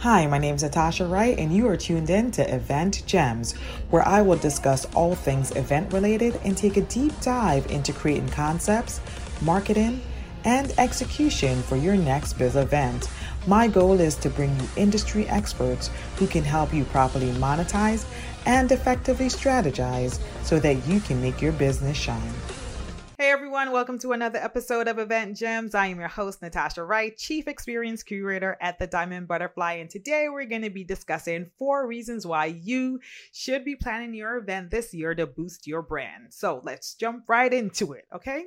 [0.00, 3.52] Hi, my name is Natasha Wright, and you are tuned in to Event Gems,
[3.90, 8.30] where I will discuss all things event related and take a deep dive into creating
[8.30, 8.98] concepts,
[9.42, 10.00] marketing,
[10.46, 13.10] and execution for your next biz event.
[13.46, 18.06] My goal is to bring you industry experts who can help you properly monetize
[18.46, 22.32] and effectively strategize so that you can make your business shine.
[23.20, 25.74] Hey everyone, welcome to another episode of Event Gems.
[25.74, 29.74] I am your host, Natasha Wright, Chief Experience Curator at the Diamond Butterfly.
[29.74, 32.98] And today we're going to be discussing four reasons why you
[33.30, 36.28] should be planning your event this year to boost your brand.
[36.32, 38.46] So let's jump right into it, okay?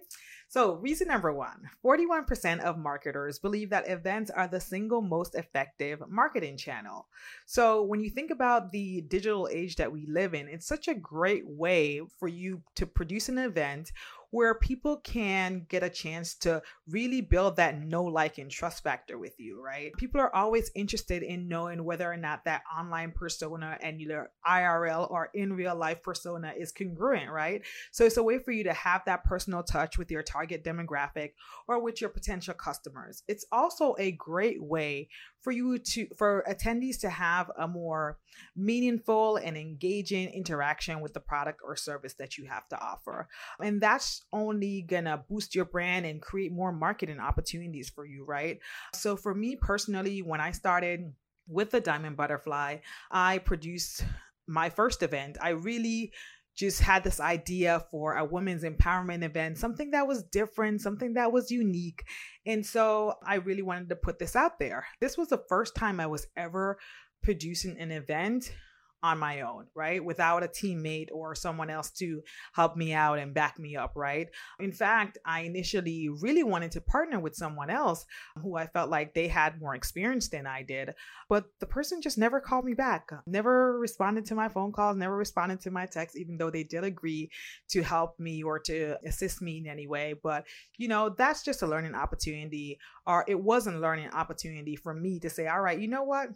[0.54, 6.04] So, reason number one 41% of marketers believe that events are the single most effective
[6.08, 7.08] marketing channel.
[7.48, 10.94] So, when you think about the digital age that we live in, it's such a
[10.94, 13.92] great way for you to produce an event
[14.34, 19.20] where people can get a chance to really build that know, like, and trust factor
[19.20, 19.94] with you, right?
[19.94, 25.12] People are always interested in knowing whether or not that online persona and your IRL
[25.12, 27.62] or in real life persona is congruent, right?
[27.92, 31.34] So it's a way for you to have that personal touch with your target demographic
[31.68, 33.22] or with your potential customers.
[33.28, 35.10] It's also a great way
[35.44, 38.18] for you to for attendees to have a more
[38.56, 43.28] meaningful and engaging interaction with the product or service that you have to offer.
[43.60, 48.60] And that's only gonna boost your brand and create more marketing opportunities for you right?
[48.94, 51.14] So for me personally when i started
[51.48, 52.78] with the diamond butterfly
[53.12, 54.04] i produced
[54.48, 55.38] my first event.
[55.42, 56.12] I really
[56.56, 61.32] just had this idea for a women's empowerment event, something that was different, something that
[61.32, 62.04] was unique.
[62.46, 64.86] And so I really wanted to put this out there.
[65.00, 66.78] This was the first time I was ever
[67.24, 68.54] producing an event
[69.04, 70.04] on my own, right?
[70.04, 72.22] Without a teammate or someone else to
[72.54, 74.30] help me out and back me up, right?
[74.60, 78.06] In fact, I initially really wanted to partner with someone else
[78.42, 80.96] who I felt like they had more experience than I did,
[81.28, 85.18] but the person just never called me back, never responded to my phone calls, never
[85.18, 87.30] responded to my texts, even though they did agree
[87.70, 90.16] to help me or to assist me in any way.
[90.24, 90.46] But,
[90.78, 95.20] you know, that's just a learning opportunity, or it wasn't a learning opportunity for me
[95.20, 96.30] to say, all right, you know what?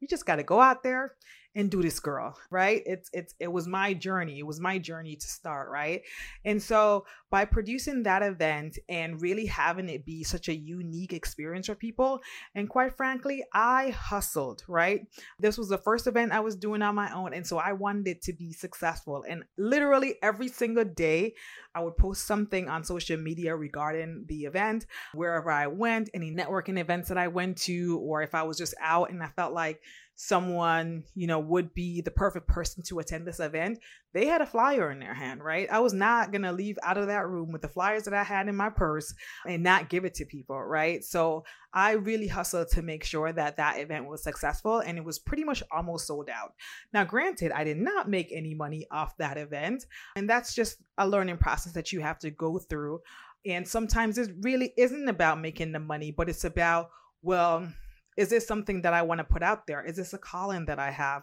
[0.00, 1.14] You just got to go out there
[1.56, 2.82] and do this girl right?
[2.86, 4.38] It's it's it was my journey.
[4.38, 6.02] It was my journey to start right?
[6.44, 11.66] And so by producing that event and really having it be such a unique experience
[11.66, 12.20] for people
[12.54, 15.06] and quite frankly i hustled right?
[15.40, 18.08] This was the first event i was doing on my own and so i wanted
[18.08, 19.24] it to be successful.
[19.28, 21.34] And literally every single day
[21.74, 26.78] i would post something on social media regarding the event wherever i went any networking
[26.78, 29.80] events that i went to or if i was just out and i felt like
[30.18, 33.78] someone, you know, would be the perfect person to attend this event,
[34.14, 35.68] they had a flyer in their hand, right?
[35.70, 38.22] I was not going to leave out of that room with the flyers that I
[38.22, 39.14] had in my purse
[39.46, 41.04] and not give it to people, right?
[41.04, 41.44] So
[41.74, 45.44] I really hustled to make sure that that event was successful and it was pretty
[45.44, 46.54] much almost sold out.
[46.94, 49.84] Now, granted, I did not make any money off that event,
[50.16, 53.00] and that's just a learning process that you have to go through.
[53.44, 56.88] And sometimes it really isn't about making the money, but it's about,
[57.20, 57.68] well,
[58.16, 59.84] is this something that I want to put out there?
[59.84, 61.22] Is this a calling that I have?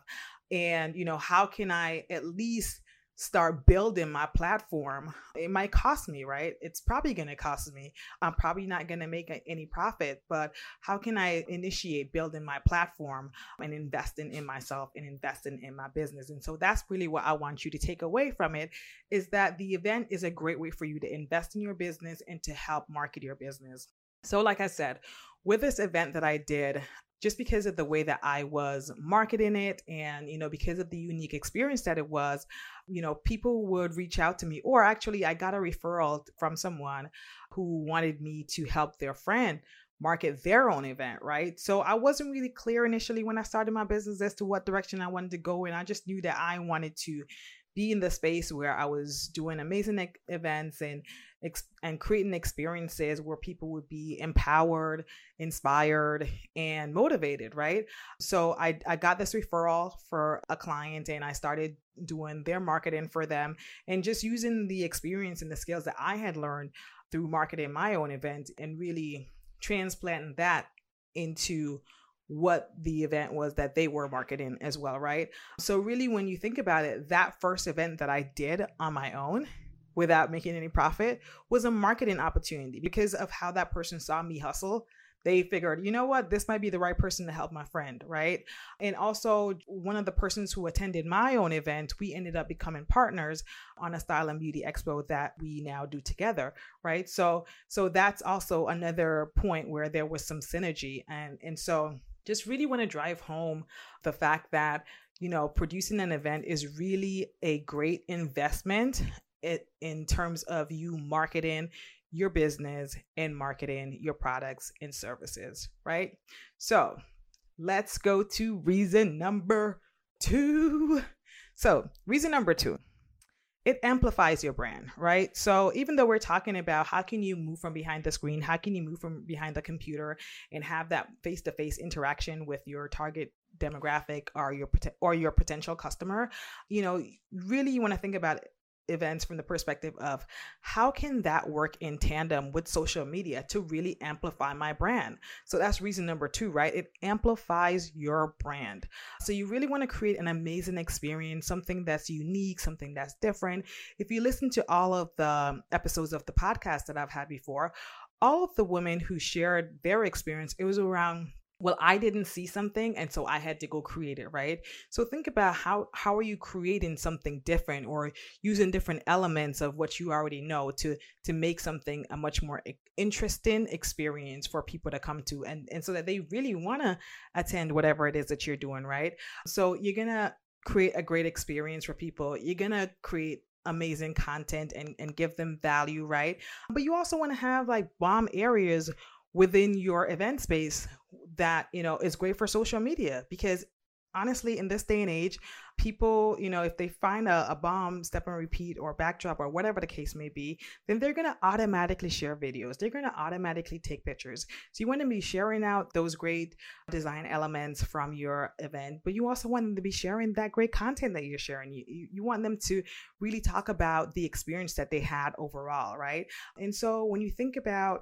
[0.52, 2.82] And, you know, how can I at least
[3.16, 5.14] start building my platform?
[5.36, 6.56] It might cost me, right?
[6.62, 7.94] It's probably going to cost me.
[8.22, 12.60] I'm probably not going to make any profit, but how can I initiate building my
[12.68, 16.30] platform and investing in myself and investing in my business?
[16.30, 18.72] And so that's really what I want you to take away from it
[19.10, 22.22] is that the event is a great way for you to invest in your business
[22.28, 23.88] and to help market your business.
[24.24, 25.00] So, like I said,
[25.44, 26.82] with this event that I did,
[27.22, 30.90] just because of the way that I was marketing it and, you know, because of
[30.90, 32.46] the unique experience that it was,
[32.88, 34.62] you know, people would reach out to me.
[34.66, 37.10] Or actually, I got a referral from someone
[37.52, 39.62] who wanted me to help their friend
[40.02, 41.58] market their own event, right?
[41.58, 45.02] So I wasn't really clear initially when I started my business as to what direction
[45.02, 45.74] I wanted to go in.
[45.74, 47.24] I just knew that I wanted to
[47.76, 51.04] be in the space where I was doing amazing events and
[51.82, 55.04] and creating experiences where people would be empowered,
[55.40, 57.86] inspired, and motivated, right?
[58.20, 61.76] So I I got this referral for a client and I started
[62.06, 63.56] doing their marketing for them
[63.88, 66.72] and just using the experience and the skills that I had learned
[67.12, 69.30] through marketing my own event and really
[69.60, 70.68] transplanting that
[71.16, 71.82] into
[72.34, 75.30] what the event was that they were marketing as well, right?
[75.60, 79.14] So, really, when you think about it, that first event that I did on my
[79.14, 79.48] own
[79.96, 84.40] without making any profit was a marketing opportunity because of how that person saw me
[84.40, 84.88] hustle
[85.24, 88.04] they figured, you know what, this might be the right person to help my friend,
[88.06, 88.44] right?
[88.80, 92.86] And also, one of the persons who attended my own event, we ended up becoming
[92.86, 93.44] partners
[93.78, 96.54] on a style and beauty expo that we now do together,
[96.84, 97.10] right?
[97.10, 102.46] So, so that's also another point where there was some synergy, and and so just
[102.46, 103.66] really want to drive home
[104.04, 104.86] the fact that,
[105.20, 109.04] you know, producing an event is really a great investment
[109.82, 111.70] in terms of you marketing
[112.12, 116.18] your business and marketing your products and services, right?
[116.58, 116.98] So
[117.58, 119.82] let's go to reason number
[120.20, 121.02] two.
[121.56, 122.80] So, reason number two
[123.66, 125.36] it amplifies your brand, right?
[125.36, 128.58] So even though we're talking about how can you move from behind the screen, how
[128.58, 130.18] can you move from behind the computer
[130.52, 134.70] and have that face-to-face interaction with your target demographic or your
[135.00, 136.30] or your potential customer,
[136.70, 138.40] you know, really you want to think about
[138.88, 140.26] events from the perspective of
[140.62, 145.18] how can that work in tandem with social media to really amplify my brand?
[145.46, 146.74] So that's reason number two right?
[146.74, 148.88] It amplifies your brand.
[149.22, 153.66] So you really want to create an amazing experience something that's unique something that's different.
[153.98, 157.74] If you listen to all of the episodes of the podcast that i've had before
[158.22, 161.28] all of the women who shared their experience it was around
[161.64, 164.60] well i didn't see something and so i had to go create it right?
[164.90, 168.12] So think about how how are you creating something different or
[168.42, 172.62] using different elements of what you already know to to make something a much more
[172.98, 176.98] interesting experience for people to come to and and so that they really want to
[177.36, 179.14] attend whatever it is that you're doing right?
[179.46, 182.38] So you're gonna create a great experience for people.
[182.38, 186.38] You're gonna create amazing content and, and give them value, right?
[186.70, 188.90] But you also want to have like bomb areas
[189.34, 190.88] within your event space
[191.36, 193.66] that you know is great for social media because
[194.16, 195.40] honestly in this day and age
[195.78, 199.50] people you know if they find a, a bomb step and repeat or backdrop or
[199.50, 202.78] whatever the case may be then they're going to automatically share videos.
[202.78, 204.46] They're going to automatically take pictures.
[204.72, 206.56] So you want to be sharing out those great
[206.92, 210.72] design elements from your event but you also want them to be sharing that great
[210.72, 211.74] content that you're sharing.
[211.74, 212.84] You, you, you want them to
[213.20, 216.28] really talk about the experience that they had overall right?
[216.58, 218.02] And so when you think about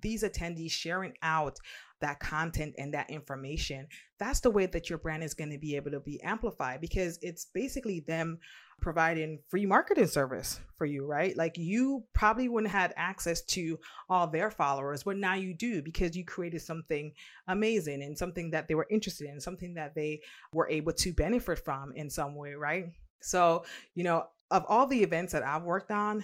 [0.00, 1.58] these attendees sharing out
[2.00, 3.86] that content and that information,
[4.18, 7.18] that's the way that your brand is going to be able to be amplified because
[7.22, 8.38] it's basically them
[8.80, 11.36] providing free marketing service for you, right?
[11.36, 13.78] Like you probably wouldn't have access to
[14.08, 17.12] all their followers, but now you do because you created something
[17.48, 20.20] amazing and something that they were interested in, something that they
[20.52, 22.86] were able to benefit from in some way, right?
[23.20, 23.64] So,
[23.96, 26.22] you know, of all the events that I've worked on,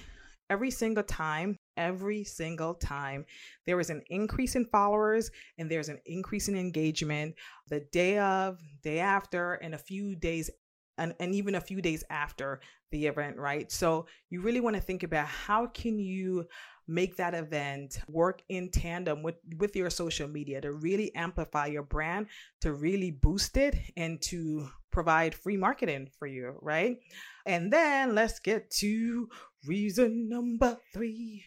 [0.48, 3.24] every single time every single time.
[3.66, 7.34] There is an increase in followers and there's an increase in engagement
[7.68, 10.50] the day of, day after, and a few days
[10.96, 12.60] and, and even a few days after
[12.90, 13.70] the event, right?
[13.72, 16.46] So you really want to think about how can you
[16.86, 21.82] make that event work in tandem with with your social media to really amplify your
[21.82, 22.26] brand,
[22.60, 26.98] to really boost it and to provide free marketing for you, right?
[27.46, 29.28] And then let's get to
[29.66, 31.44] reason number 3.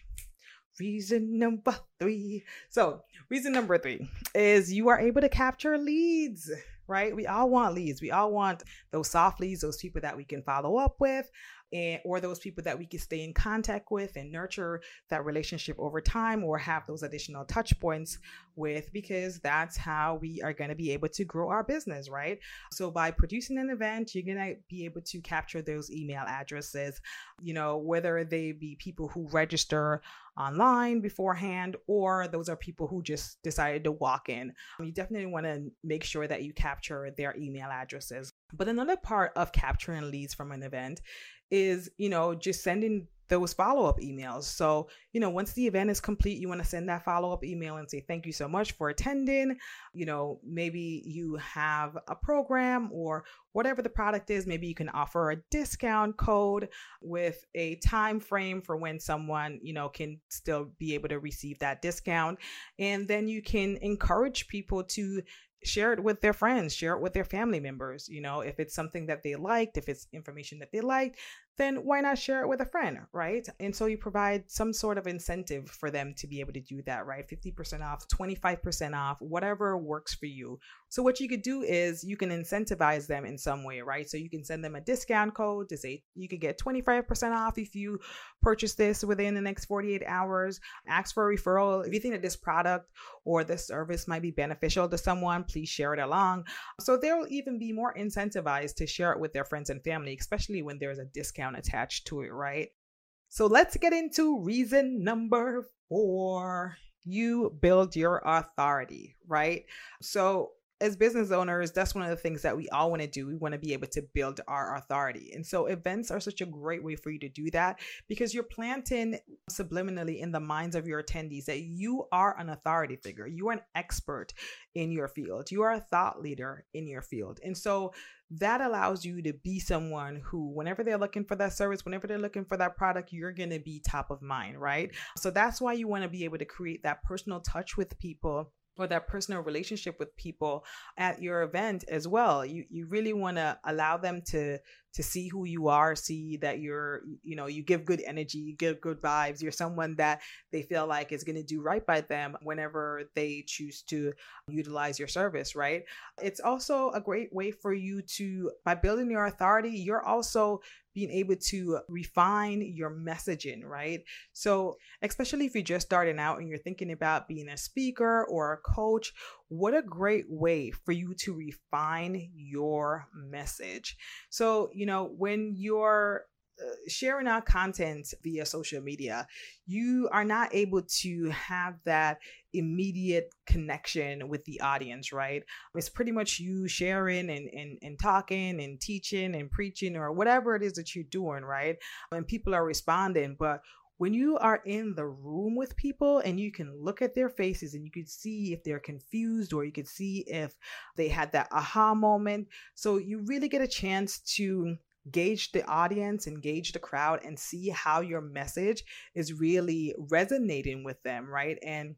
[0.79, 2.44] Reason number three.
[2.69, 6.51] So, reason number three is you are able to capture leads,
[6.88, 7.15] right?
[7.15, 8.01] We all want leads.
[8.01, 11.29] We all want those soft leads, those people that we can follow up with,
[11.74, 15.75] and or those people that we can stay in contact with and nurture that relationship
[15.79, 18.19] over time or have those additional touch points
[18.56, 22.39] with because that's how we are going to be able to grow our business right
[22.71, 27.01] so by producing an event you're going to be able to capture those email addresses
[27.41, 30.01] you know whether they be people who register
[30.38, 34.54] online beforehand or those are people who just decided to walk in.
[34.80, 38.31] Um, you definitely want to make sure that you capture their email addresses.
[38.54, 41.01] But another part of capturing leads from an event
[41.51, 44.43] is, you know, just sending those follow up emails.
[44.43, 47.43] So, you know, once the event is complete, you want to send that follow up
[47.43, 49.57] email and say, thank you so much for attending.
[49.93, 54.48] You know, maybe you have a program or whatever the product is.
[54.48, 56.69] Maybe you can offer a discount code
[57.01, 61.60] with a time frame for when someone, you know, can still be able to receive
[61.60, 62.39] that discount.
[62.79, 65.22] And then you can encourage people to
[65.63, 68.07] share it with their friends, share it with their family members.
[68.07, 71.17] You know, if it's something that they liked, if it's information that they liked,
[71.58, 73.48] then why not share it with a friend, right?
[73.60, 76.82] And so you provide some sort of incentive for them to be able to do
[76.84, 77.28] that, right?
[77.28, 80.60] 50% off, 25% off, whatever works for you.
[80.90, 84.08] So what you could do is you can incentivize them in some way, right?
[84.10, 87.58] So you can send them a discount code to say you could get 25% off
[87.58, 88.00] if you
[88.42, 90.60] purchase this within the next 48 hours.
[90.88, 91.86] Ask for a referral.
[91.86, 92.90] If you think that this product
[93.26, 96.46] or this service might be beneficial to someone, please share it along.
[96.80, 100.62] So they'll even be more incentivized to share it with their friends and family, especially
[100.62, 102.70] when there's a discount attached to it, right?
[103.30, 106.77] So let's get into reason number four.
[107.04, 109.66] You build your authority, right?
[110.01, 113.25] So as business owners, that's one of the things that we all want to do.
[113.25, 115.31] We want to be able to build our authority.
[115.34, 118.43] And so events are such a great way for you to do that because you're
[118.43, 119.19] planting
[119.51, 123.27] subliminally in the minds of your attendees that you are an authority figure.
[123.27, 124.34] You are an expert
[124.75, 125.51] in your field.
[125.51, 127.39] You are a thought leader in your field.
[127.43, 127.93] And so
[128.29, 132.17] that allows you to be someone who, whenever they're looking for that service, whenever they're
[132.17, 134.91] looking for that product, you're going to be top of mind, right?
[135.15, 138.51] So that's why you want to be able to create that personal touch with people
[138.77, 140.65] or that personal relationship with people
[140.98, 142.46] at your event as well.
[142.46, 144.60] You you really want to allow them to
[144.93, 148.55] to see who you are, see that you're you know, you give good energy, you
[148.55, 152.01] give good vibes, you're someone that they feel like is going to do right by
[152.01, 154.13] them whenever they choose to
[154.48, 155.84] utilize your service, right?
[156.22, 160.62] It's also a great way for you to by building your authority, you're also
[160.98, 164.00] being able to refine your messaging, right?
[164.34, 168.54] So, especially if you're just starting out and you're thinking about being a speaker or
[168.54, 169.13] a coach,
[169.48, 173.96] what a great way for you to refine your message.
[174.32, 176.24] So, you know, when you're
[176.60, 179.28] Uh, sharing our content via social media,
[179.68, 182.18] you are not able to have that
[182.54, 185.44] immediate connection with the audience, right?
[185.76, 190.56] It's pretty much you sharing and, and, and talking and teaching and preaching or whatever
[190.56, 191.76] it is that you're doing, right?
[192.12, 193.36] And people are responding.
[193.38, 193.62] But
[193.98, 197.74] when you are in the room with people and you can look at their faces
[197.74, 200.56] and you can see if they're confused or you can see if
[200.96, 202.48] they had that aha moment.
[202.76, 204.78] So you really get a chance to
[205.12, 208.84] gauge the audience, engage the crowd, and see how your message
[209.16, 211.58] is really resonating with them, right?
[211.64, 211.96] And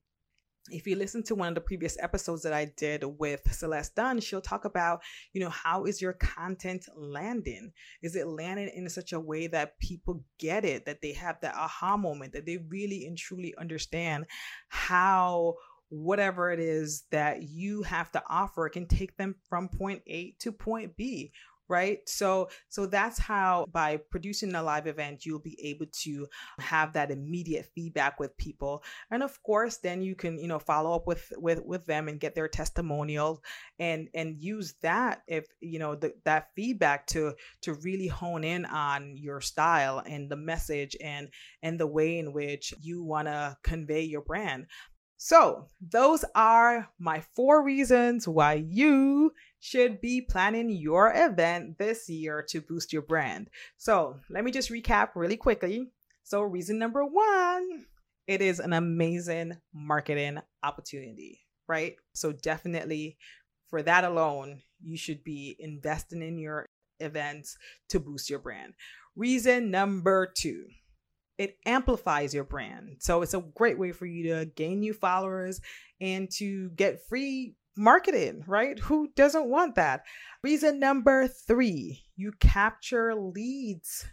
[0.71, 4.19] if you listen to one of the previous episodes that I did with Celeste Dunn,
[4.19, 5.01] she'll talk about,
[5.33, 7.71] you know, how is your content landing?
[8.01, 11.55] Is it landing in such a way that people get it, that they have that
[11.55, 14.25] aha moment, that they really and truly understand
[14.67, 15.55] how
[15.89, 20.51] whatever it is that you have to offer can take them from point A to
[20.51, 21.31] point B
[21.69, 21.99] right?
[22.07, 26.27] So so that's how by producing a live event you'll be able to
[26.59, 28.83] have that immediate feedback with people.
[29.11, 32.19] And of course then you can you know follow up with with with them and
[32.19, 33.39] get their testimonials
[33.77, 38.65] and and use that if you know the, that feedback to to really hone in
[38.65, 41.29] on your style and the message and
[41.61, 44.65] and the way in which you want to convey your brand.
[45.21, 52.41] So, those are my four reasons why you should be planning your event this year
[52.49, 53.49] to boost your brand.
[53.77, 55.91] So, let me just recap really quickly.
[56.23, 57.85] So, reason number one,
[58.27, 61.95] it is an amazing marketing opportunity, right?
[62.13, 63.17] So, definitely
[63.69, 66.65] for that alone, you should be investing in your
[66.99, 67.57] events
[67.89, 68.73] to boost your brand.
[69.15, 70.65] Reason number two,
[71.37, 72.97] it amplifies your brand.
[72.99, 75.61] So it's a great way for you to gain new followers
[76.01, 78.77] and to get free marketing, right?
[78.77, 80.03] Who doesn't want that?
[80.43, 84.05] Reason number three, you capture leads.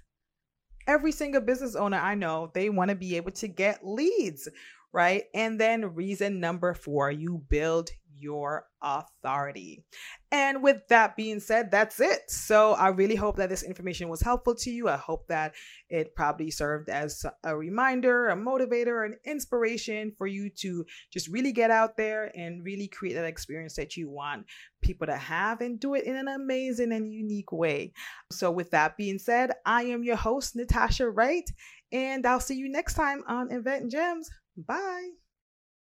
[0.86, 4.48] Every single business owner I know, they want to be able to get leads,
[4.92, 5.24] right?
[5.34, 9.84] And then reason number four, you build your authority.
[10.30, 12.20] And with that being said, that's it.
[12.28, 14.88] So I really hope that this information was helpful to you.
[14.88, 15.54] I hope that
[15.88, 21.52] it probably served as a reminder, a motivator, an inspiration for you to just really
[21.52, 24.46] get out there and really create that experience that you want
[24.82, 27.92] people to have and do it in an amazing and unique way.
[28.30, 31.48] So, with that being said, I am your host, Natasha Wright,
[31.92, 34.28] and I'll see you next time on Event Gems.
[34.56, 35.25] Bye.